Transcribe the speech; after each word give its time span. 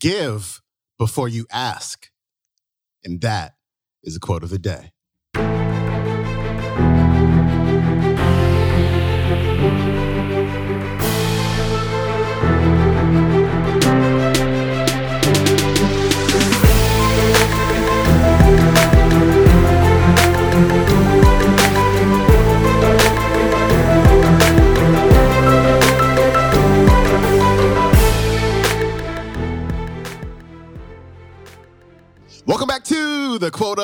give 0.00 0.60
before 0.98 1.28
you 1.28 1.46
ask. 1.52 2.08
And 3.04 3.20
that 3.20 3.54
is 4.02 4.16
a 4.16 4.20
quote 4.20 4.42
of 4.42 4.50
the 4.50 4.58
day. 4.58 4.92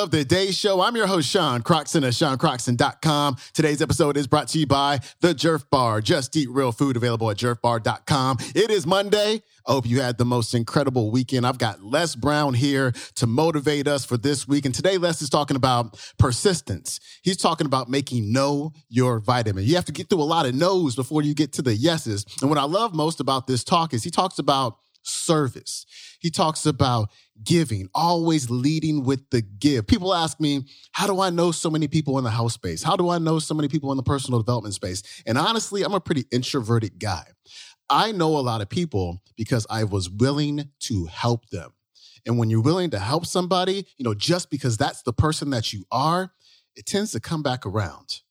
Of 0.05 0.11
the 0.11 0.23
Day 0.23 0.51
Show. 0.51 0.81
I'm 0.81 0.95
your 0.95 1.07
host, 1.07 1.27
Sean 1.27 1.63
Croxton 1.63 2.03
of 2.03 2.11
SeanCroxton.com. 2.11 3.37
Today's 3.55 3.81
episode 3.81 4.17
is 4.17 4.27
brought 4.27 4.47
to 4.49 4.59
you 4.59 4.67
by 4.67 4.99
The 5.21 5.33
Jerf 5.33 5.67
Bar. 5.71 5.99
Just 6.01 6.35
eat 6.35 6.47
real 6.51 6.71
food 6.71 6.95
available 6.95 7.31
at 7.31 7.37
jerfbar.com. 7.37 8.37
It 8.53 8.69
is 8.69 8.85
Monday. 8.85 9.41
I 9.67 9.71
hope 9.71 9.87
you 9.87 10.01
had 10.01 10.19
the 10.19 10.25
most 10.25 10.53
incredible 10.53 11.09
weekend. 11.09 11.47
I've 11.47 11.57
got 11.57 11.81
Les 11.81 12.15
Brown 12.15 12.53
here 12.53 12.91
to 13.15 13.25
motivate 13.25 13.87
us 13.87 14.05
for 14.05 14.15
this 14.15 14.47
week. 14.47 14.65
And 14.65 14.75
today, 14.75 14.99
Les 14.99 15.23
is 15.23 15.29
talking 15.31 15.57
about 15.57 15.99
persistence. 16.19 16.99
He's 17.23 17.37
talking 17.37 17.65
about 17.65 17.89
making 17.89 18.31
no 18.31 18.73
your 18.89 19.19
vitamin. 19.19 19.63
You 19.63 19.73
have 19.73 19.85
to 19.85 19.91
get 19.91 20.07
through 20.07 20.21
a 20.21 20.23
lot 20.23 20.45
of 20.45 20.53
no's 20.53 20.95
before 20.95 21.23
you 21.23 21.33
get 21.33 21.51
to 21.53 21.63
the 21.63 21.73
yeses. 21.73 22.27
And 22.41 22.49
what 22.51 22.59
I 22.59 22.65
love 22.65 22.93
most 22.93 23.19
about 23.19 23.47
this 23.47 23.63
talk 23.63 23.91
is 23.91 24.03
he 24.03 24.11
talks 24.11 24.37
about 24.37 24.77
service. 25.05 25.85
He 26.19 26.29
talks 26.29 26.65
about 26.65 27.09
giving, 27.43 27.89
always 27.93 28.49
leading 28.49 29.03
with 29.03 29.29
the 29.29 29.41
give. 29.41 29.87
People 29.87 30.13
ask 30.13 30.39
me, 30.39 30.65
how 30.93 31.07
do 31.07 31.19
I 31.21 31.29
know 31.29 31.51
so 31.51 31.69
many 31.69 31.87
people 31.87 32.17
in 32.17 32.23
the 32.23 32.29
house 32.31 32.53
space? 32.53 32.81
How 32.83 32.95
do 32.95 33.09
I 33.09 33.17
know 33.17 33.39
so 33.39 33.53
many 33.53 33.67
people 33.67 33.91
in 33.91 33.97
the 33.97 34.03
personal 34.03 34.39
development 34.39 34.73
space? 34.73 35.03
And 35.25 35.37
honestly, 35.37 35.83
I'm 35.83 35.93
a 35.93 35.99
pretty 35.99 36.25
introverted 36.31 36.99
guy. 36.99 37.25
I 37.89 38.11
know 38.11 38.37
a 38.37 38.39
lot 38.39 38.61
of 38.61 38.69
people 38.69 39.21
because 39.37 39.67
I 39.69 39.83
was 39.83 40.09
willing 40.09 40.69
to 40.81 41.05
help 41.05 41.49
them. 41.49 41.71
And 42.25 42.39
when 42.39 42.49
you're 42.49 42.61
willing 42.61 42.89
to 42.89 42.99
help 42.99 43.25
somebody, 43.25 43.85
you 43.97 44.03
know, 44.03 44.15
just 44.15 44.49
because 44.49 44.77
that's 44.77 45.03
the 45.03 45.13
person 45.13 45.51
that 45.51 45.71
you 45.71 45.85
are, 45.91 46.31
it 46.75 46.85
tends 46.87 47.11
to 47.11 47.19
come 47.19 47.43
back 47.43 47.65
around. 47.65 48.21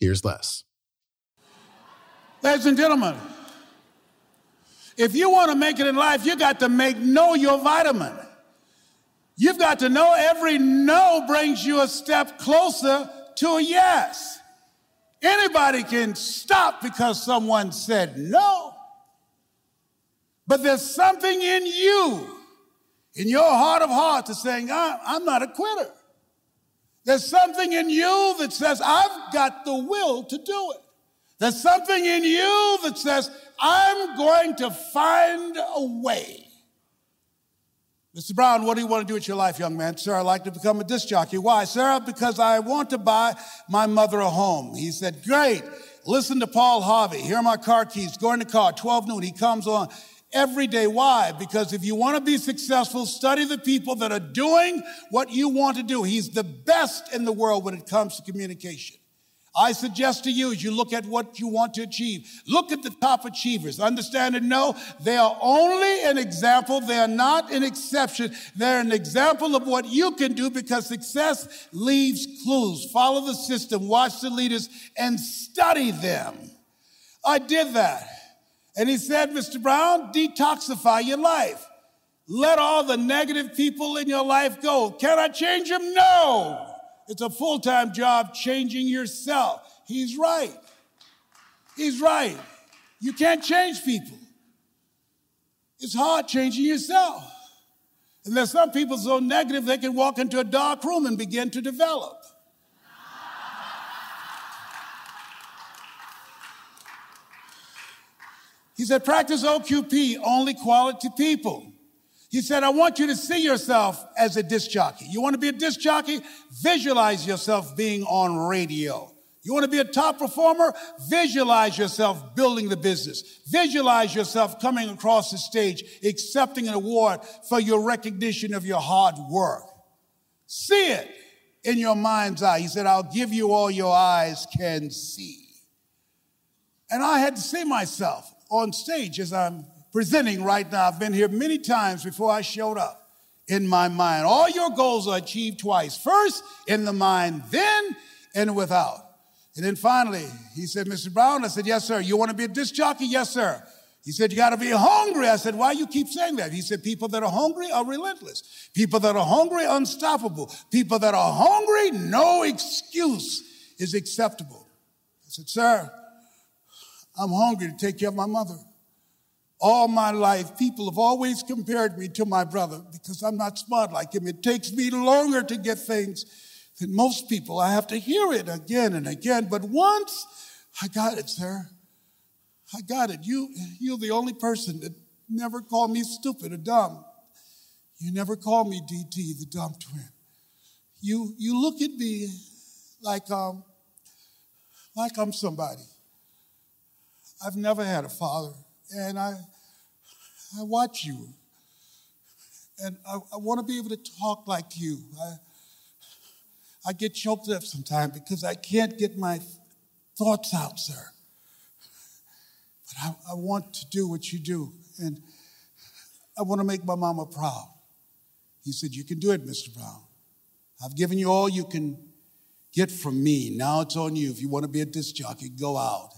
Here's 0.00 0.24
Les. 0.24 0.64
Ladies 2.42 2.66
and 2.66 2.76
gentlemen, 2.76 3.14
if 4.96 5.14
you 5.14 5.30
want 5.30 5.50
to 5.50 5.56
make 5.56 5.78
it 5.78 5.86
in 5.86 5.96
life, 5.96 6.24
you 6.24 6.36
got 6.36 6.60
to 6.60 6.68
make 6.68 6.96
no 6.98 7.34
your 7.34 7.58
vitamin. 7.58 8.14
You've 9.36 9.58
got 9.58 9.80
to 9.80 9.88
know 9.88 10.14
every 10.16 10.58
no 10.58 11.24
brings 11.26 11.64
you 11.64 11.82
a 11.82 11.88
step 11.88 12.38
closer 12.38 13.10
to 13.36 13.48
a 13.56 13.60
yes. 13.60 14.38
Anybody 15.20 15.82
can 15.82 16.14
stop 16.14 16.80
because 16.80 17.22
someone 17.22 17.72
said 17.72 18.16
no. 18.16 18.74
But 20.46 20.62
there's 20.62 20.82
something 20.82 21.42
in 21.42 21.66
you, 21.66 22.26
in 23.14 23.28
your 23.28 23.48
heart 23.48 23.82
of 23.82 23.90
hearts, 23.90 24.28
that's 24.28 24.42
saying, 24.42 24.70
I'm 24.70 25.24
not 25.24 25.42
a 25.42 25.48
quitter. 25.48 25.90
There's 27.04 27.26
something 27.26 27.72
in 27.72 27.90
you 27.90 28.36
that 28.38 28.52
says, 28.52 28.80
I've 28.84 29.32
got 29.32 29.64
the 29.64 29.74
will 29.74 30.24
to 30.24 30.38
do 30.38 30.72
it. 30.74 30.82
There's 31.38 31.60
something 31.60 32.04
in 32.04 32.24
you 32.24 32.78
that 32.84 32.96
says, 32.96 33.30
I'm 33.60 34.16
going 34.16 34.56
to 34.56 34.70
find 34.70 35.56
a 35.56 36.00
way. 36.02 36.46
Mr. 38.16 38.34
Brown, 38.34 38.64
what 38.64 38.76
do 38.76 38.80
you 38.80 38.86
want 38.86 39.06
to 39.06 39.06
do 39.06 39.12
with 39.12 39.28
your 39.28 39.36
life, 39.36 39.58
young 39.58 39.76
man? 39.76 39.98
Sir, 39.98 40.14
I'd 40.14 40.22
like 40.22 40.44
to 40.44 40.50
become 40.50 40.80
a 40.80 40.84
disc 40.84 41.06
jockey. 41.06 41.36
Why? 41.36 41.64
Sir, 41.64 42.00
because 42.00 42.38
I 42.38 42.60
want 42.60 42.88
to 42.90 42.98
buy 42.98 43.34
my 43.68 43.86
mother 43.86 44.20
a 44.20 44.30
home. 44.30 44.74
He 44.74 44.90
said, 44.90 45.22
Great. 45.22 45.62
Listen 46.06 46.40
to 46.40 46.46
Paul 46.46 46.80
Harvey. 46.80 47.18
Here 47.18 47.36
are 47.36 47.42
my 47.42 47.58
car 47.58 47.84
keys. 47.84 48.16
Go 48.16 48.32
in 48.32 48.38
the 48.38 48.46
car, 48.46 48.72
12 48.72 49.08
noon. 49.08 49.22
He 49.22 49.32
comes 49.32 49.66
on 49.66 49.88
every 50.32 50.66
day. 50.66 50.86
Why? 50.86 51.32
Because 51.32 51.74
if 51.74 51.84
you 51.84 51.94
want 51.94 52.16
to 52.16 52.22
be 52.22 52.38
successful, 52.38 53.04
study 53.04 53.44
the 53.44 53.58
people 53.58 53.96
that 53.96 54.12
are 54.12 54.20
doing 54.20 54.82
what 55.10 55.30
you 55.30 55.50
want 55.50 55.76
to 55.76 55.82
do. 55.82 56.02
He's 56.02 56.30
the 56.30 56.44
best 56.44 57.12
in 57.12 57.26
the 57.26 57.32
world 57.32 57.64
when 57.64 57.74
it 57.74 57.86
comes 57.86 58.16
to 58.16 58.22
communication. 58.22 58.96
I 59.56 59.72
suggest 59.72 60.24
to 60.24 60.30
you 60.30 60.52
as 60.52 60.62
you 60.62 60.70
look 60.70 60.92
at 60.92 61.06
what 61.06 61.40
you 61.40 61.48
want 61.48 61.74
to 61.74 61.82
achieve, 61.82 62.28
look 62.46 62.72
at 62.72 62.82
the 62.82 62.90
top 62.90 63.24
achievers. 63.24 63.80
Understand 63.80 64.36
and 64.36 64.48
know 64.48 64.76
they 65.00 65.16
are 65.16 65.36
only 65.40 66.04
an 66.04 66.18
example. 66.18 66.80
They 66.80 66.98
are 66.98 67.08
not 67.08 67.50
an 67.50 67.62
exception. 67.62 68.34
They're 68.54 68.80
an 68.80 68.92
example 68.92 69.56
of 69.56 69.66
what 69.66 69.86
you 69.86 70.12
can 70.12 70.34
do 70.34 70.50
because 70.50 70.86
success 70.86 71.68
leaves 71.72 72.26
clues. 72.44 72.90
Follow 72.92 73.26
the 73.26 73.34
system, 73.34 73.88
watch 73.88 74.20
the 74.20 74.30
leaders, 74.30 74.68
and 74.96 75.18
study 75.18 75.90
them. 75.90 76.34
I 77.24 77.38
did 77.38 77.72
that. 77.74 78.06
And 78.76 78.90
he 78.90 78.98
said, 78.98 79.30
Mr. 79.30 79.60
Brown, 79.60 80.12
detoxify 80.12 81.02
your 81.02 81.18
life. 81.18 81.64
Let 82.28 82.58
all 82.58 82.84
the 82.84 82.96
negative 82.96 83.54
people 83.54 83.96
in 83.96 84.06
your 84.08 84.24
life 84.24 84.60
go. 84.60 84.90
Can 84.90 85.18
I 85.18 85.28
change 85.28 85.70
them? 85.70 85.94
No. 85.94 86.65
It's 87.08 87.22
a 87.22 87.30
full 87.30 87.60
time 87.60 87.92
job 87.92 88.34
changing 88.34 88.88
yourself. 88.88 89.62
He's 89.86 90.16
right. 90.16 90.54
He's 91.76 92.00
right. 92.00 92.36
You 93.00 93.12
can't 93.12 93.42
change 93.42 93.84
people. 93.84 94.18
It's 95.78 95.94
hard 95.94 96.26
changing 96.26 96.64
yourself. 96.64 97.32
And 98.24 98.36
there's 98.36 98.50
some 98.50 98.72
people 98.72 98.98
so 98.98 99.20
negative 99.20 99.66
they 99.66 99.78
can 99.78 99.94
walk 99.94 100.18
into 100.18 100.40
a 100.40 100.44
dark 100.44 100.82
room 100.82 101.06
and 101.06 101.16
begin 101.16 101.50
to 101.50 101.60
develop. 101.60 102.22
He 108.76 108.84
said, 108.84 109.04
practice 109.04 109.42
OQP, 109.42 110.16
only 110.22 110.54
quality 110.54 111.08
people. 111.16 111.72
He 112.36 112.42
said, 112.42 112.64
I 112.64 112.68
want 112.68 112.98
you 112.98 113.06
to 113.06 113.16
see 113.16 113.42
yourself 113.42 114.04
as 114.14 114.36
a 114.36 114.42
disc 114.42 114.70
jockey. 114.70 115.06
You 115.08 115.22
want 115.22 115.32
to 115.32 115.38
be 115.38 115.48
a 115.48 115.52
disc 115.52 115.80
jockey? 115.80 116.20
Visualize 116.60 117.26
yourself 117.26 117.74
being 117.74 118.02
on 118.02 118.36
radio. 118.36 119.10
You 119.42 119.54
want 119.54 119.64
to 119.64 119.70
be 119.70 119.78
a 119.78 119.84
top 119.84 120.18
performer? 120.18 120.74
Visualize 121.08 121.78
yourself 121.78 122.36
building 122.36 122.68
the 122.68 122.76
business. 122.76 123.40
Visualize 123.48 124.14
yourself 124.14 124.60
coming 124.60 124.90
across 124.90 125.30
the 125.30 125.38
stage, 125.38 125.82
accepting 126.04 126.68
an 126.68 126.74
award 126.74 127.20
for 127.48 127.58
your 127.58 127.80
recognition 127.80 128.52
of 128.52 128.66
your 128.66 128.82
hard 128.82 129.14
work. 129.30 129.64
See 130.46 130.92
it 130.92 131.08
in 131.64 131.78
your 131.78 131.96
mind's 131.96 132.42
eye. 132.42 132.60
He 132.60 132.68
said, 132.68 132.84
I'll 132.84 133.10
give 133.14 133.32
you 133.32 133.52
all 133.52 133.70
your 133.70 133.96
eyes 133.96 134.46
can 134.58 134.90
see. 134.90 135.42
And 136.90 137.02
I 137.02 137.18
had 137.18 137.36
to 137.36 137.42
see 137.42 137.64
myself 137.64 138.30
on 138.50 138.74
stage 138.74 139.20
as 139.20 139.32
I'm 139.32 139.64
presenting 139.96 140.44
right 140.44 140.70
now. 140.70 140.88
I've 140.88 140.98
been 140.98 141.14
here 141.14 141.26
many 141.26 141.56
times 141.56 142.04
before 142.04 142.30
I 142.30 142.42
showed 142.42 142.76
up 142.76 143.08
in 143.48 143.66
my 143.66 143.88
mind. 143.88 144.26
All 144.26 144.46
your 144.46 144.68
goals 144.68 145.08
are 145.08 145.16
achieved 145.16 145.58
twice 145.58 145.96
first 145.96 146.44
in 146.66 146.84
the 146.84 146.92
mind, 146.92 147.44
then 147.50 147.96
and 148.34 148.54
without. 148.54 148.98
And 149.56 149.64
then 149.64 149.74
finally, 149.74 150.26
he 150.54 150.66
said, 150.66 150.86
Mr. 150.86 151.10
Brown, 151.10 151.46
I 151.46 151.48
said, 151.48 151.66
Yes, 151.66 151.86
sir. 151.86 151.98
You 152.00 152.18
want 152.18 152.30
to 152.30 152.36
be 152.36 152.44
a 152.44 152.48
disc 152.48 152.74
jockey? 152.74 153.06
Yes, 153.06 153.30
sir. 153.30 153.66
He 154.04 154.12
said, 154.12 154.32
You 154.32 154.36
got 154.36 154.50
to 154.50 154.58
be 154.58 154.68
hungry. 154.68 155.28
I 155.28 155.36
said, 155.36 155.54
Why 155.54 155.72
you 155.72 155.86
keep 155.86 156.08
saying 156.08 156.36
that? 156.36 156.52
He 156.52 156.60
said, 156.60 156.82
People 156.82 157.08
that 157.08 157.22
are 157.22 157.32
hungry 157.32 157.70
are 157.72 157.86
relentless. 157.86 158.68
People 158.74 159.00
that 159.00 159.16
are 159.16 159.24
hungry, 159.24 159.64
unstoppable. 159.64 160.52
People 160.70 160.98
that 160.98 161.14
are 161.14 161.32
hungry, 161.32 161.98
no 161.98 162.42
excuse 162.42 163.72
is 163.78 163.94
acceptable. 163.94 164.68
I 165.24 165.28
said, 165.28 165.48
Sir, 165.48 165.90
I'm 167.18 167.32
hungry 167.32 167.68
to 167.68 167.76
take 167.78 167.98
care 167.98 168.10
of 168.10 168.14
my 168.14 168.26
mother. 168.26 168.58
All 169.58 169.88
my 169.88 170.10
life, 170.10 170.58
people 170.58 170.90
have 170.90 170.98
always 170.98 171.42
compared 171.42 171.98
me 171.98 172.08
to 172.10 172.26
my 172.26 172.44
brother 172.44 172.82
because 172.92 173.22
I'm 173.22 173.36
not 173.36 173.58
smart 173.58 173.92
like 173.92 174.12
him. 174.12 174.26
It 174.26 174.42
takes 174.42 174.72
me 174.72 174.90
longer 174.90 175.42
to 175.42 175.56
get 175.56 175.78
things 175.78 176.24
than 176.78 176.94
most 176.94 177.28
people. 177.28 177.58
I 177.58 177.72
have 177.72 177.86
to 177.88 177.98
hear 177.98 178.32
it 178.32 178.48
again 178.48 178.92
and 178.92 179.08
again. 179.08 179.48
But 179.50 179.62
once 179.62 180.26
I 180.82 180.88
got 180.88 181.18
it, 181.18 181.28
sir. 181.30 181.68
I 182.74 182.80
got 182.82 183.10
it. 183.10 183.20
You, 183.22 183.48
you're 183.80 183.98
the 183.98 184.10
only 184.10 184.34
person 184.34 184.80
that 184.80 184.92
never 185.28 185.60
called 185.60 185.90
me 185.90 186.02
stupid 186.02 186.52
or 186.52 186.58
dumb. 186.58 187.04
You 187.98 188.12
never 188.12 188.36
called 188.36 188.68
me 188.68 188.80
DT, 188.80 189.38
the 189.38 189.46
dumb 189.50 189.74
twin. 189.80 190.08
You, 191.00 191.34
you 191.38 191.58
look 191.60 191.80
at 191.80 191.90
me 191.92 192.28
like, 193.00 193.30
um, 193.30 193.64
like 194.94 195.12
I'm 195.16 195.32
somebody. 195.32 195.82
I've 197.44 197.56
never 197.56 197.84
had 197.84 198.04
a 198.04 198.08
father 198.08 198.52
and 198.90 199.18
I, 199.18 199.34
I 200.58 200.62
watch 200.62 201.04
you. 201.04 201.28
And 202.78 202.96
I, 203.08 203.14
I 203.32 203.36
want 203.38 203.58
to 203.60 203.66
be 203.66 203.78
able 203.78 203.88
to 203.90 204.00
talk 204.20 204.46
like 204.46 204.76
you. 204.76 204.98
I, 205.20 205.34
I 206.88 206.92
get 206.92 207.14
choked 207.14 207.48
up 207.48 207.62
sometimes 207.62 208.12
because 208.12 208.44
I 208.44 208.54
can't 208.54 208.96
get 208.98 209.16
my 209.16 209.40
thoughts 210.16 210.54
out, 210.54 210.78
sir. 210.78 211.10
But 212.86 213.02
I, 213.02 213.32
I 213.32 213.34
want 213.34 213.74
to 213.74 213.86
do 213.90 214.08
what 214.08 214.32
you 214.32 214.38
do. 214.38 214.72
And 214.98 215.20
I 216.38 216.42
want 216.42 216.60
to 216.60 216.64
make 216.66 216.84
my 216.84 216.94
mama 216.94 217.26
proud. 217.26 217.68
He 218.62 218.72
said, 218.72 218.94
You 218.94 219.04
can 219.04 219.18
do 219.18 219.32
it, 219.32 219.44
Mr. 219.46 219.74
Brown. 219.74 220.02
I've 220.84 220.94
given 220.94 221.18
you 221.18 221.30
all 221.30 221.48
you 221.48 221.64
can 221.64 221.96
get 222.74 222.90
from 222.90 223.22
me. 223.24 223.56
Now 223.56 223.80
it's 223.80 223.96
on 223.96 224.14
you. 224.14 224.30
If 224.30 224.40
you 224.40 224.48
want 224.48 224.64
to 224.64 224.68
be 224.68 224.82
a 224.82 224.84
disc 224.84 225.14
jockey, 225.14 225.48
go 225.48 225.78
out 225.78 226.10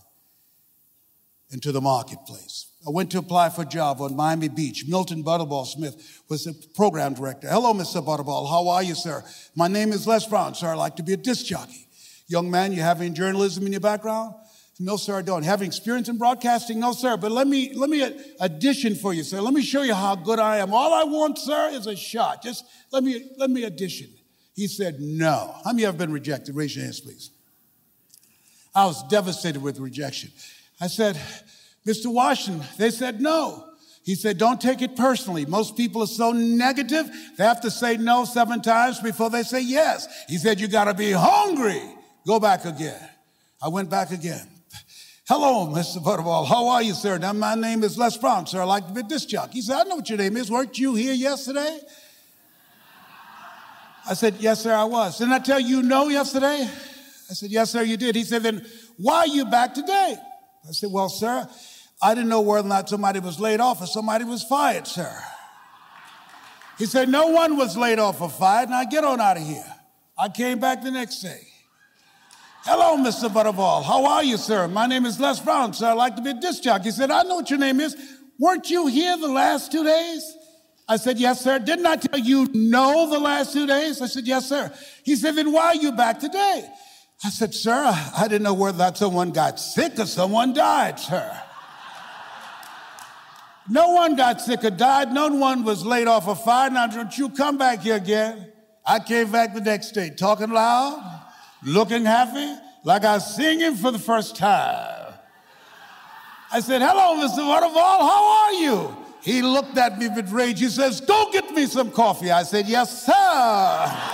into 1.50 1.72
the 1.72 1.80
marketplace. 1.80 2.66
I 2.86 2.90
went 2.90 3.10
to 3.12 3.18
apply 3.18 3.50
for 3.50 3.62
a 3.62 3.66
job 3.66 4.00
on 4.00 4.14
Miami 4.14 4.48
Beach. 4.48 4.84
Milton 4.86 5.24
Butterball 5.24 5.66
Smith 5.66 6.22
was 6.28 6.44
the 6.44 6.54
program 6.74 7.14
director. 7.14 7.48
Hello, 7.48 7.72
Mr. 7.72 8.04
Butterball. 8.04 8.48
How 8.48 8.68
are 8.68 8.82
you, 8.82 8.94
sir? 8.94 9.24
My 9.54 9.68
name 9.68 9.92
is 9.92 10.06
Les 10.06 10.26
Brown, 10.26 10.54
sir. 10.54 10.68
I'd 10.68 10.74
like 10.74 10.96
to 10.96 11.02
be 11.02 11.14
a 11.14 11.16
disc 11.16 11.46
jockey. 11.46 11.86
Young 12.28 12.50
man, 12.50 12.72
you 12.72 12.82
have 12.82 13.00
any 13.00 13.10
journalism 13.10 13.66
in 13.66 13.72
your 13.72 13.80
background? 13.80 14.34
No, 14.80 14.96
sir, 14.96 15.18
I 15.18 15.22
don't. 15.22 15.42
Having 15.42 15.66
experience 15.66 16.08
in 16.08 16.18
broadcasting? 16.18 16.78
No, 16.78 16.92
sir. 16.92 17.16
But 17.16 17.32
let 17.32 17.48
me, 17.48 17.72
let 17.74 17.90
me 17.90 18.08
audition 18.40 18.94
for 18.94 19.12
you, 19.12 19.24
sir. 19.24 19.40
Let 19.40 19.52
me 19.52 19.62
show 19.62 19.82
you 19.82 19.94
how 19.94 20.14
good 20.14 20.38
I 20.38 20.58
am. 20.58 20.72
All 20.72 20.94
I 20.94 21.02
want, 21.02 21.38
sir, 21.38 21.70
is 21.70 21.88
a 21.88 21.96
shot. 21.96 22.42
Just 22.42 22.64
let 22.92 23.02
me, 23.02 23.30
let 23.38 23.50
me 23.50 23.64
audition. 23.64 24.08
He 24.54 24.68
said, 24.68 25.00
no. 25.00 25.54
How 25.64 25.72
many 25.72 25.82
have 25.82 25.98
been 25.98 26.12
rejected? 26.12 26.54
Raise 26.54 26.76
your 26.76 26.84
hands, 26.84 27.00
please. 27.00 27.30
I 28.74 28.86
was 28.86 29.02
devastated 29.08 29.60
with 29.60 29.80
rejection. 29.80 30.30
I 30.80 30.86
said, 30.86 31.20
Mr. 31.86 32.06
Washington, 32.12 32.66
they 32.76 32.90
said 32.90 33.20
no. 33.20 33.64
He 34.04 34.14
said, 34.14 34.38
don't 34.38 34.60
take 34.60 34.80
it 34.80 34.96
personally. 34.96 35.44
Most 35.44 35.76
people 35.76 36.02
are 36.02 36.06
so 36.06 36.32
negative, 36.32 37.10
they 37.36 37.44
have 37.44 37.60
to 37.60 37.70
say 37.70 37.96
no 37.96 38.24
seven 38.24 38.62
times 38.62 39.00
before 39.00 39.28
they 39.28 39.42
say 39.42 39.60
yes. 39.60 40.08
He 40.28 40.38
said, 40.38 40.60
you 40.60 40.68
gotta 40.68 40.94
be 40.94 41.12
hungry. 41.12 41.82
Go 42.26 42.40
back 42.40 42.64
again. 42.64 43.00
I 43.60 43.68
went 43.68 43.90
back 43.90 44.10
again. 44.10 44.48
Hello, 45.28 45.66
Mr. 45.66 46.02
Butterball. 46.02 46.46
How 46.46 46.68
are 46.68 46.82
you, 46.82 46.94
sir? 46.94 47.18
Now, 47.18 47.34
my 47.34 47.54
name 47.54 47.84
is 47.84 47.98
Les 47.98 48.16
Brown, 48.16 48.46
sir. 48.46 48.62
I 48.62 48.64
like 48.64 48.86
to 48.86 48.94
be 48.94 49.02
this 49.02 49.26
jockey. 49.26 49.54
He 49.54 49.62
said, 49.62 49.76
I 49.76 49.82
know 49.82 49.96
what 49.96 50.08
your 50.08 50.16
name 50.16 50.38
is. 50.38 50.50
Weren't 50.50 50.78
you 50.78 50.94
here 50.94 51.12
yesterday? 51.12 51.78
I 54.08 54.14
said, 54.14 54.36
Yes, 54.38 54.62
sir, 54.62 54.72
I 54.72 54.84
was. 54.84 55.18
Didn't 55.18 55.34
I 55.34 55.38
tell 55.40 55.60
you 55.60 55.82
no 55.82 56.08
yesterday? 56.08 56.66
I 57.30 57.34
said, 57.34 57.50
Yes, 57.50 57.72
sir, 57.72 57.82
you 57.82 57.98
did. 57.98 58.16
He 58.16 58.24
said, 58.24 58.42
Then 58.42 58.64
why 58.96 59.18
are 59.18 59.26
you 59.26 59.44
back 59.44 59.74
today? 59.74 60.16
I 60.68 60.72
said, 60.72 60.92
Well, 60.92 61.08
sir, 61.08 61.48
I 62.02 62.14
didn't 62.14 62.28
know 62.28 62.40
whether 62.42 62.66
or 62.66 62.68
not 62.68 62.88
somebody 62.88 63.20
was 63.20 63.40
laid 63.40 63.60
off 63.60 63.80
or 63.80 63.86
somebody 63.86 64.24
was 64.24 64.42
fired, 64.44 64.86
sir. 64.86 65.12
He 66.76 66.86
said, 66.86 67.08
No 67.08 67.28
one 67.28 67.56
was 67.56 67.76
laid 67.76 67.98
off 67.98 68.20
or 68.20 68.28
fired. 68.28 68.68
Now 68.70 68.84
get 68.84 69.04
on 69.04 69.20
out 69.20 69.36
of 69.36 69.42
here. 69.42 69.64
I 70.16 70.28
came 70.28 70.58
back 70.58 70.82
the 70.82 70.90
next 70.90 71.20
day. 71.20 71.40
Hello, 72.64 73.02
Mr. 73.02 73.28
Butterball. 73.30 73.82
How 73.82 74.04
are 74.04 74.22
you, 74.22 74.36
sir? 74.36 74.68
My 74.68 74.86
name 74.86 75.06
is 75.06 75.18
Les 75.18 75.40
Brown, 75.40 75.72
sir. 75.72 75.86
I'd 75.86 75.92
like 75.94 76.16
to 76.16 76.22
be 76.22 76.30
a 76.30 76.34
disc 76.34 76.62
jockey. 76.62 76.84
He 76.84 76.90
said, 76.90 77.10
I 77.10 77.22
know 77.22 77.36
what 77.36 77.48
your 77.48 77.58
name 77.58 77.80
is. 77.80 77.96
Weren't 78.38 78.68
you 78.68 78.88
here 78.88 79.16
the 79.16 79.28
last 79.28 79.72
two 79.72 79.84
days? 79.84 80.36
I 80.86 80.96
said, 80.96 81.18
Yes, 81.18 81.40
sir. 81.40 81.58
Didn't 81.58 81.86
I 81.86 81.96
tell 81.96 82.18
you 82.18 82.48
no 82.52 83.08
the 83.10 83.18
last 83.18 83.52
two 83.52 83.66
days? 83.66 84.02
I 84.02 84.06
said, 84.06 84.26
Yes, 84.26 84.48
sir. 84.48 84.72
He 85.02 85.16
said, 85.16 85.34
Then 85.34 85.50
why 85.50 85.66
are 85.66 85.76
you 85.76 85.92
back 85.92 86.20
today? 86.20 86.68
I 87.24 87.30
said, 87.30 87.54
Sir, 87.54 87.84
I 88.16 88.28
didn't 88.28 88.42
know 88.42 88.54
whether 88.54 88.78
that 88.78 88.96
someone 88.96 89.30
got 89.30 89.58
sick 89.58 89.98
or 89.98 90.06
someone 90.06 90.52
died, 90.52 91.00
sir. 91.00 91.42
No 93.68 93.90
one 93.90 94.16
got 94.16 94.40
sick 94.40 94.64
or 94.64 94.70
died. 94.70 95.12
No 95.12 95.28
one 95.28 95.64
was 95.64 95.84
laid 95.84 96.06
off 96.06 96.26
or 96.26 96.36
fired. 96.36 96.72
Now, 96.72 96.86
don't 96.86 97.16
you 97.18 97.28
come 97.28 97.58
back 97.58 97.80
here 97.80 97.96
again. 97.96 98.50
I 98.86 98.98
came 99.00 99.30
back 99.30 99.52
the 99.52 99.60
next 99.60 99.92
day 99.92 100.10
talking 100.10 100.50
loud 100.50 101.18
looking 101.62 102.04
happy, 102.04 102.54
like 102.84 103.04
I 103.04 103.14
was 103.14 103.34
singing 103.34 103.74
for 103.74 103.90
the 103.90 103.98
first 103.98 104.36
time. 104.36 105.14
I 106.50 106.60
said, 106.60 106.80
Hello, 106.80 107.22
Mr. 107.22 107.46
Waterfall, 107.46 107.74
how 107.74 108.46
are 108.46 108.52
you? 108.54 108.96
He 109.20 109.42
looked 109.42 109.76
at 109.76 109.98
me 109.98 110.08
with 110.08 110.30
rage. 110.30 110.60
He 110.60 110.68
says, 110.68 111.00
Go 111.00 111.30
get 111.32 111.50
me 111.52 111.66
some 111.66 111.90
coffee. 111.90 112.30
I 112.30 112.42
said, 112.44 112.66
Yes, 112.66 113.04
sir. 113.04 114.07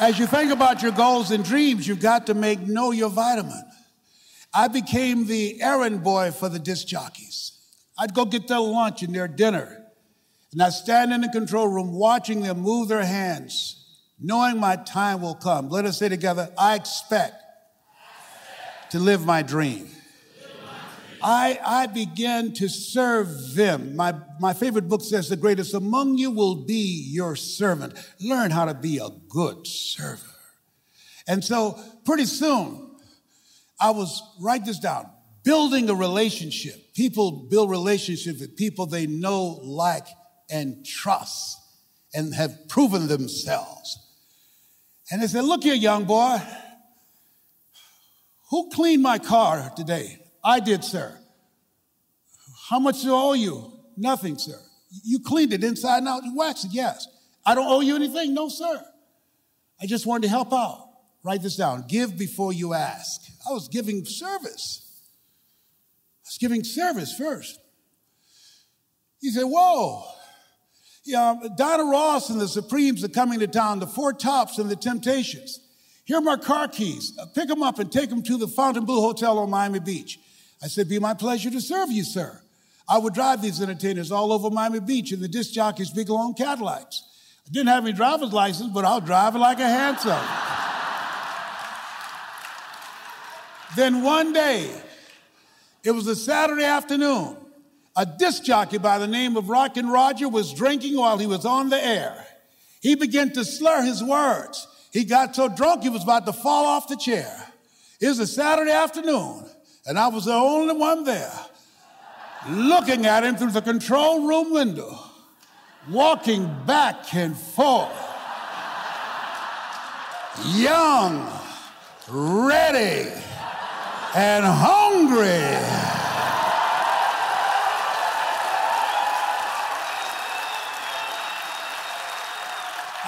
As 0.00 0.16
you 0.16 0.26
think 0.26 0.52
about 0.52 0.80
your 0.80 0.92
goals 0.92 1.32
and 1.32 1.44
dreams, 1.44 1.88
you've 1.88 2.00
got 2.00 2.26
to 2.26 2.34
make 2.34 2.60
no 2.60 2.92
your 2.92 3.10
vitamin. 3.10 3.64
I 4.54 4.68
became 4.68 5.26
the 5.26 5.60
errand 5.60 6.04
boy 6.04 6.30
for 6.30 6.48
the 6.48 6.60
disc 6.60 6.86
jockeys. 6.86 7.52
I'd 7.98 8.14
go 8.14 8.24
get 8.24 8.46
their 8.46 8.60
lunch 8.60 9.02
and 9.02 9.12
their 9.12 9.26
dinner. 9.26 9.84
And 10.52 10.62
I'd 10.62 10.72
stand 10.72 11.12
in 11.12 11.22
the 11.22 11.28
control 11.28 11.66
room 11.66 11.92
watching 11.92 12.42
them 12.42 12.60
move 12.60 12.86
their 12.86 13.04
hands, 13.04 13.84
knowing 14.20 14.60
my 14.60 14.76
time 14.76 15.20
will 15.20 15.34
come. 15.34 15.68
Let 15.68 15.84
us 15.84 15.98
say 15.98 16.08
together, 16.08 16.48
I 16.56 16.76
expect, 16.76 17.34
to 18.90 19.00
live 19.00 19.26
my 19.26 19.42
dream. 19.42 19.88
I, 21.22 21.58
I 21.64 21.86
began 21.86 22.52
to 22.54 22.68
serve 22.68 23.54
them. 23.54 23.96
My, 23.96 24.14
my 24.40 24.52
favorite 24.52 24.88
book 24.88 25.02
says, 25.02 25.28
The 25.28 25.36
greatest 25.36 25.74
among 25.74 26.18
you 26.18 26.30
will 26.30 26.64
be 26.64 27.06
your 27.10 27.36
servant. 27.36 27.94
Learn 28.20 28.50
how 28.50 28.64
to 28.64 28.74
be 28.74 28.98
a 28.98 29.08
good 29.28 29.66
server. 29.66 30.22
And 31.26 31.44
so, 31.44 31.78
pretty 32.04 32.24
soon, 32.24 32.96
I 33.80 33.90
was, 33.90 34.22
write 34.40 34.64
this 34.64 34.78
down, 34.78 35.10
building 35.44 35.90
a 35.90 35.94
relationship. 35.94 36.94
People 36.94 37.48
build 37.48 37.70
relationships 37.70 38.40
with 38.40 38.56
people 38.56 38.86
they 38.86 39.06
know, 39.06 39.60
like, 39.62 40.06
and 40.50 40.84
trust, 40.84 41.58
and 42.14 42.34
have 42.34 42.68
proven 42.68 43.08
themselves. 43.08 43.98
And 45.10 45.22
they 45.22 45.26
said, 45.26 45.44
Look 45.44 45.62
here, 45.62 45.74
young 45.74 46.04
boy, 46.04 46.38
who 48.50 48.70
cleaned 48.70 49.02
my 49.02 49.18
car 49.18 49.70
today? 49.76 50.18
I 50.48 50.60
did, 50.60 50.82
sir. 50.82 51.14
How 52.70 52.78
much 52.78 53.02
do 53.02 53.14
I 53.14 53.20
owe 53.20 53.32
you? 53.34 53.70
Nothing, 53.98 54.38
sir. 54.38 54.58
You 55.04 55.20
cleaned 55.20 55.52
it 55.52 55.62
inside 55.62 55.98
and 55.98 56.08
out. 56.08 56.24
You 56.24 56.34
waxed 56.34 56.64
it, 56.64 56.70
yes. 56.72 57.06
I 57.44 57.54
don't 57.54 57.66
owe 57.66 57.82
you 57.82 57.94
anything? 57.94 58.32
No, 58.32 58.48
sir. 58.48 58.82
I 59.78 59.84
just 59.84 60.06
wanted 60.06 60.22
to 60.22 60.30
help 60.30 60.54
out. 60.54 60.88
Write 61.22 61.42
this 61.42 61.56
down. 61.56 61.84
Give 61.86 62.16
before 62.16 62.54
you 62.54 62.72
ask. 62.72 63.20
I 63.46 63.52
was 63.52 63.68
giving 63.68 64.06
service. 64.06 65.02
I 66.24 66.28
was 66.28 66.38
giving 66.38 66.64
service 66.64 67.14
first. 67.14 67.60
He 69.20 69.30
said, 69.30 69.44
Whoa. 69.44 70.02
Yeah, 71.04 71.34
Diana 71.58 71.84
Ross 71.84 72.30
and 72.30 72.40
the 72.40 72.48
Supremes 72.48 73.04
are 73.04 73.08
coming 73.08 73.40
to 73.40 73.46
town, 73.46 73.80
the 73.80 73.86
Four 73.86 74.14
Tops 74.14 74.56
and 74.56 74.70
the 74.70 74.76
Temptations. 74.76 75.60
Here 76.06 76.16
are 76.16 76.22
my 76.22 76.36
car 76.36 76.68
keys. 76.68 77.12
Pick 77.34 77.48
them 77.48 77.62
up 77.62 77.78
and 77.78 77.92
take 77.92 78.08
them 78.08 78.22
to 78.22 78.38
the 78.38 78.48
Fontainebleau 78.48 79.02
Hotel 79.02 79.38
on 79.38 79.50
Miami 79.50 79.80
Beach. 79.80 80.18
I 80.62 80.68
said, 80.68 80.88
Be 80.88 80.98
my 80.98 81.14
pleasure 81.14 81.50
to 81.50 81.60
serve 81.60 81.90
you, 81.90 82.04
sir. 82.04 82.40
I 82.88 82.98
would 82.98 83.14
drive 83.14 83.42
these 83.42 83.60
entertainers 83.60 84.10
all 84.10 84.32
over 84.32 84.50
Miami 84.50 84.80
Beach 84.80 85.12
in 85.12 85.20
the 85.20 85.28
disc 85.28 85.52
jockeys' 85.52 85.90
big 85.90 86.08
long 86.08 86.34
Cadillacs. 86.34 87.02
I 87.46 87.50
didn't 87.50 87.68
have 87.68 87.84
any 87.84 87.92
driver's 87.92 88.32
license, 88.32 88.72
but 88.72 88.84
I'll 88.84 89.00
drive 89.00 89.34
it 89.34 89.38
like 89.38 89.60
a 89.60 89.68
handsome. 89.68 90.18
then 93.76 94.02
one 94.02 94.32
day, 94.32 94.70
it 95.84 95.90
was 95.92 96.06
a 96.06 96.16
Saturday 96.16 96.64
afternoon, 96.64 97.36
a 97.96 98.06
disc 98.06 98.42
jockey 98.42 98.78
by 98.78 98.98
the 98.98 99.06
name 99.06 99.36
of 99.36 99.48
Rockin' 99.48 99.88
Roger 99.88 100.28
was 100.28 100.52
drinking 100.52 100.96
while 100.96 101.18
he 101.18 101.26
was 101.26 101.44
on 101.44 101.68
the 101.68 101.82
air. 101.82 102.26
He 102.80 102.94
began 102.94 103.32
to 103.32 103.44
slur 103.44 103.82
his 103.82 104.02
words. 104.02 104.66
He 104.92 105.04
got 105.04 105.36
so 105.36 105.48
drunk 105.48 105.82
he 105.82 105.88
was 105.90 106.02
about 106.02 106.26
to 106.26 106.32
fall 106.32 106.64
off 106.64 106.88
the 106.88 106.96
chair. 106.96 107.52
It 108.00 108.08
was 108.08 108.18
a 108.18 108.26
Saturday 108.26 108.70
afternoon 108.70 109.44
and 109.88 109.98
I 109.98 110.08
was 110.08 110.26
the 110.26 110.34
only 110.34 110.74
one 110.74 111.02
there 111.04 111.32
looking 112.46 113.06
at 113.06 113.24
him 113.24 113.36
through 113.36 113.52
the 113.52 113.62
control 113.62 114.28
room 114.28 114.52
window, 114.52 114.96
walking 115.88 116.54
back 116.66 117.14
and 117.14 117.36
forth. 117.36 117.90
Young, 120.44 121.26
ready, 122.10 123.10
and 124.14 124.44
hungry. 124.44 125.56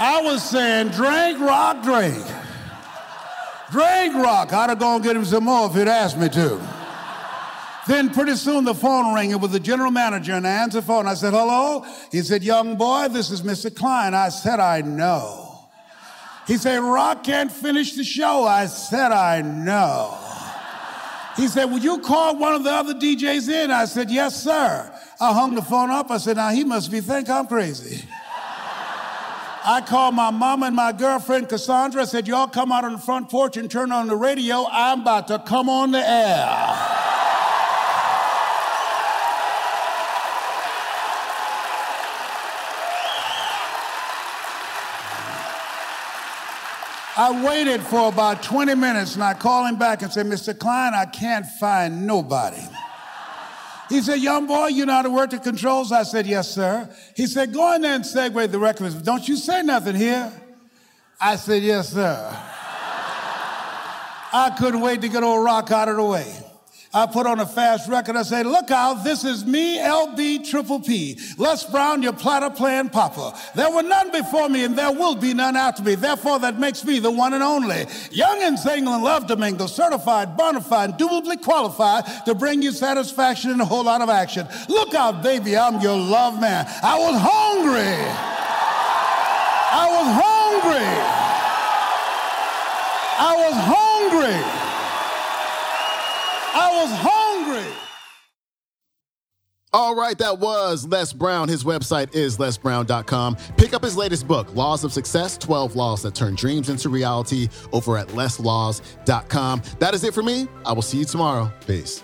I 0.03 0.23
was 0.23 0.43
saying, 0.43 0.89
drink, 0.89 1.39
rock, 1.41 1.83
drink. 1.83 2.25
Drink 3.71 4.15
rock. 4.15 4.53
I'd 4.53 4.71
have 4.71 4.79
gone 4.79 5.03
get 5.03 5.15
him 5.15 5.27
some 5.27 5.45
more 5.45 5.69
if 5.69 5.75
he'd 5.75 5.87
asked 5.87 6.17
me 6.17 6.31
to. 6.31 6.70
Then 7.91 8.11
pretty 8.11 8.37
soon 8.37 8.63
the 8.63 8.73
phone 8.73 9.13
rang. 9.13 9.33
It 9.33 9.41
was 9.41 9.51
the 9.51 9.59
general 9.59 9.91
manager, 9.91 10.35
and 10.35 10.47
I 10.47 10.63
answered 10.63 10.83
the 10.83 10.87
phone. 10.87 11.09
I 11.09 11.15
said, 11.15 11.33
hello? 11.33 11.85
He 12.13 12.21
said, 12.21 12.45
young 12.45 12.77
boy, 12.77 13.09
this 13.09 13.33
is 13.33 13.43
Mr. 13.43 13.75
Klein. 13.75 14.15
I 14.15 14.29
said, 14.29 14.61
I 14.61 14.81
know. 14.83 15.67
He 16.47 16.57
said, 16.57 16.79
Rock 16.79 17.25
can't 17.25 17.51
finish 17.51 17.95
the 17.95 18.05
show. 18.05 18.45
I 18.45 18.67
said, 18.67 19.11
I 19.11 19.43
know. 19.43 20.17
He 21.37 21.49
said, 21.49 21.65
Would 21.65 21.83
you 21.83 21.99
call 21.99 22.37
one 22.37 22.55
of 22.55 22.63
the 22.63 22.71
other 22.71 22.95
DJs 22.95 23.49
in? 23.49 23.73
I 23.73 23.87
said, 23.87 24.09
Yes, 24.09 24.41
sir. 24.41 24.93
I 25.21 25.33
hung 25.33 25.57
the 25.57 25.63
phone 25.63 25.91
up. 25.91 26.13
I 26.13 26.19
said, 26.19 26.37
Now 26.37 26.51
he 26.51 26.63
must 26.63 26.93
be 26.93 27.01
think 27.01 27.29
I'm 27.29 27.49
crazy. 27.49 28.05
I 29.65 29.83
called 29.85 30.15
my 30.15 30.31
mom 30.31 30.63
and 30.63 30.77
my 30.77 30.93
girlfriend 30.93 31.49
Cassandra. 31.49 32.03
I 32.03 32.05
said, 32.05 32.29
Y'all 32.29 32.47
come 32.47 32.71
out 32.71 32.85
on 32.85 32.93
the 32.93 32.99
front 32.99 33.29
porch 33.29 33.57
and 33.57 33.69
turn 33.69 33.91
on 33.91 34.07
the 34.07 34.17
radio. 34.17 34.67
I'm 34.71 35.01
about 35.01 35.27
to 35.29 35.41
come 35.41 35.69
on 35.69 35.91
the 35.91 36.09
air. 36.09 36.90
I 47.21 47.45
waited 47.45 47.83
for 47.83 48.09
about 48.09 48.43
20 48.43 48.75
minutes 48.77 49.13
and 49.15 49.23
I 49.23 49.35
called 49.35 49.69
him 49.69 49.77
back 49.77 50.01
and 50.01 50.11
said, 50.11 50.25
Mr. 50.25 50.59
Klein, 50.59 50.95
I 50.95 51.05
can't 51.05 51.45
find 51.45 52.07
nobody. 52.07 52.63
He 53.91 54.01
said, 54.01 54.21
Young 54.21 54.47
boy, 54.47 54.69
you 54.69 54.87
know 54.87 54.95
how 54.95 55.03
to 55.03 55.11
work 55.11 55.29
the 55.29 55.39
controls? 55.39 55.93
I 55.93 56.05
said, 56.05 56.27
Yes, 56.27 56.49
sir. 56.49 56.89
He 57.15 57.27
said, 57.27 57.53
Go 57.53 57.75
in 57.75 57.83
there 57.83 57.95
and 57.95 58.05
segue 58.05 58.51
the 58.51 58.59
record. 58.59 59.05
Don't 59.05 59.29
you 59.29 59.37
say 59.37 59.63
nothing 59.63 59.97
here. 59.97 60.33
I 61.21 61.37
said, 61.37 61.63
Yes, 61.63 61.93
sir. 61.93 62.27
I 64.33 64.57
couldn't 64.59 64.81
wait 64.81 65.03
to 65.03 65.09
get 65.11 65.23
old 65.23 65.45
rock 65.45 65.71
out 65.73 65.91
of 65.91 65.97
the 65.97 66.05
way. 66.05 66.50
I 66.93 67.07
put 67.07 67.25
on 67.25 67.39
a 67.39 67.47
fast 67.47 67.89
record. 67.89 68.17
I 68.17 68.25
say, 68.25 68.43
look 68.43 68.73
out, 68.73 69.05
this 69.05 69.23
is 69.23 69.47
me, 69.47 69.79
LB 69.79 70.49
Triple 70.51 70.81
P. 70.81 71.21
Les 71.39 71.63
Brown, 71.71 72.03
your 72.03 72.13
platter 72.13 72.51
playing 72.51 72.89
papa. 72.89 73.39
There 73.55 73.71
were 73.71 73.85
none 73.85 74.11
before 74.11 74.49
me 74.49 74.65
and 74.65 74.77
there 74.77 74.91
will 74.91 75.15
be 75.15 75.33
none 75.33 75.55
after 75.55 75.85
me. 75.85 75.95
Therefore, 75.95 76.41
that 76.41 76.59
makes 76.59 76.85
me 76.85 76.99
the 76.99 77.11
one 77.11 77.33
and 77.33 77.45
only. 77.45 77.87
Young 78.11 78.43
and 78.43 78.59
single 78.59 78.93
and 78.95 79.05
love 79.05 79.29
to 79.29 79.37
mingle, 79.37 79.69
certified, 79.69 80.37
bona 80.37 80.61
fide, 80.61 80.91
indubitably 80.91 81.37
qualified 81.37 82.05
to 82.25 82.35
bring 82.35 82.61
you 82.61 82.73
satisfaction 82.73 83.53
and 83.53 83.61
a 83.61 83.65
whole 83.65 83.85
lot 83.85 84.01
of 84.01 84.09
action. 84.09 84.49
Look 84.69 84.93
out, 84.93 85.23
baby, 85.23 85.57
I'm 85.57 85.81
your 85.81 85.97
love 85.97 86.41
man. 86.41 86.67
I 86.83 86.99
was 86.99 87.15
hungry. 87.17 87.95
I 89.73 89.87
was 89.95 90.07
hungry. 90.19 90.91
I 93.17 93.37
was 93.37 93.55
hungry. 93.55 94.60
I 96.55 96.83
was 96.83 96.91
hungry. 96.93 97.73
All 99.73 99.95
right, 99.95 100.19
that 100.19 100.39
was 100.39 100.85
Les 100.89 101.13
Brown. 101.13 101.49
His 101.49 101.63
website 101.63 102.13
is 102.13 102.39
lesbrown.com. 102.39 103.37
Pick 103.57 103.73
up 103.73 103.85
his 103.85 103.97
latest 103.97 104.27
book, 104.27 104.53
Laws 104.57 104.83
of 104.83 104.93
Success 104.93 105.39
12 105.39 105.77
Laws 105.77 106.03
That 106.03 106.15
Turn 106.15 106.35
Dreams 106.35 106.69
into 106.69 106.89
Reality, 106.89 107.49
over 107.73 107.97
at 107.97 108.13
leslaws.com. 108.15 109.63
That 109.79 109.95
is 109.95 110.03
it 110.03 110.13
for 110.13 110.25
me. 110.25 110.49
I 110.67 110.73
will 110.73 110.83
see 110.83 110.99
you 110.99 111.05
tomorrow. 111.05 111.53
Peace. 111.67 112.03